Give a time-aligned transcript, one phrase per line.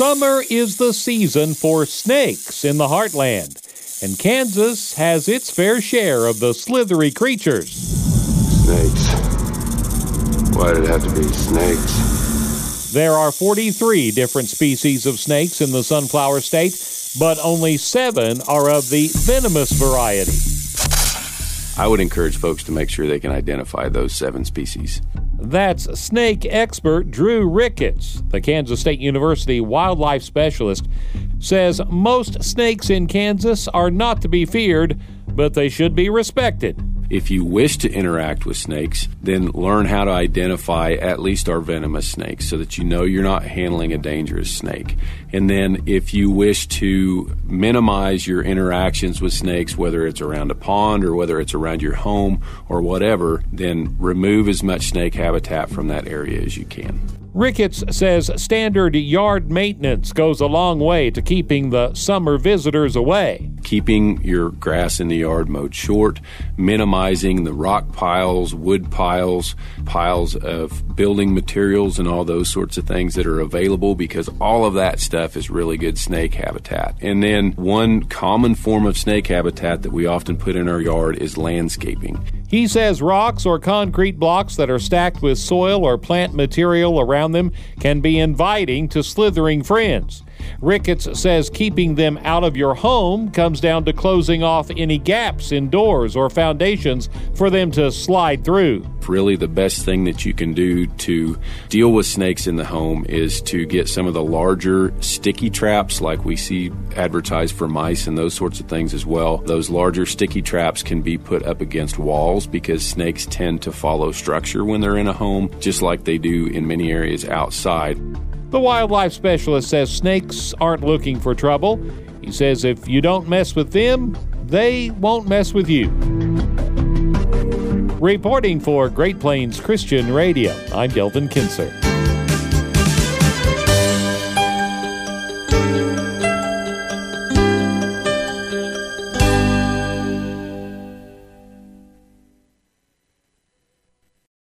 [0.00, 3.60] Summer is the season for snakes in the heartland,
[4.02, 7.70] and Kansas has its fair share of the slithery creatures.
[8.64, 9.12] Snakes.
[10.56, 12.92] Why did it have to be snakes?
[12.94, 16.82] There are 43 different species of snakes in the Sunflower State,
[17.18, 20.32] but only seven are of the venomous variety.
[21.78, 25.02] I would encourage folks to make sure they can identify those seven species.
[25.40, 30.86] That's snake expert Drew Ricketts, the Kansas State University wildlife specialist,
[31.38, 36.78] says most snakes in Kansas are not to be feared, but they should be respected.
[37.10, 41.60] If you wish to interact with snakes, then learn how to identify at least our
[41.60, 44.96] venomous snakes so that you know you're not handling a dangerous snake.
[45.32, 50.54] And then if you wish to minimize your interactions with snakes, whether it's around a
[50.54, 55.68] pond or whether it's around your home or whatever, then remove as much snake habitat
[55.68, 57.19] from that area as you can.
[57.32, 63.48] Ricketts says standard yard maintenance goes a long way to keeping the summer visitors away.
[63.62, 66.20] Keeping your grass in the yard mowed short,
[66.56, 72.86] minimizing the rock piles, wood piles, piles of building materials, and all those sorts of
[72.86, 76.96] things that are available because all of that stuff is really good snake habitat.
[77.00, 81.16] And then one common form of snake habitat that we often put in our yard
[81.18, 82.39] is landscaping.
[82.50, 87.30] He says rocks or concrete blocks that are stacked with soil or plant material around
[87.30, 90.24] them can be inviting to slithering friends.
[90.60, 95.52] Ricketts says keeping them out of your home comes down to closing off any gaps
[95.52, 98.84] in doors or foundations for them to slide through.
[99.10, 101.36] Really, the best thing that you can do to
[101.68, 106.00] deal with snakes in the home is to get some of the larger sticky traps,
[106.00, 109.38] like we see advertised for mice and those sorts of things as well.
[109.38, 114.12] Those larger sticky traps can be put up against walls because snakes tend to follow
[114.12, 117.98] structure when they're in a home, just like they do in many areas outside.
[118.52, 121.82] The wildlife specialist says snakes aren't looking for trouble.
[122.22, 126.19] He says if you don't mess with them, they won't mess with you.
[128.00, 131.89] Reporting for Great Plains Christian Radio, I'm Delvin Kinser.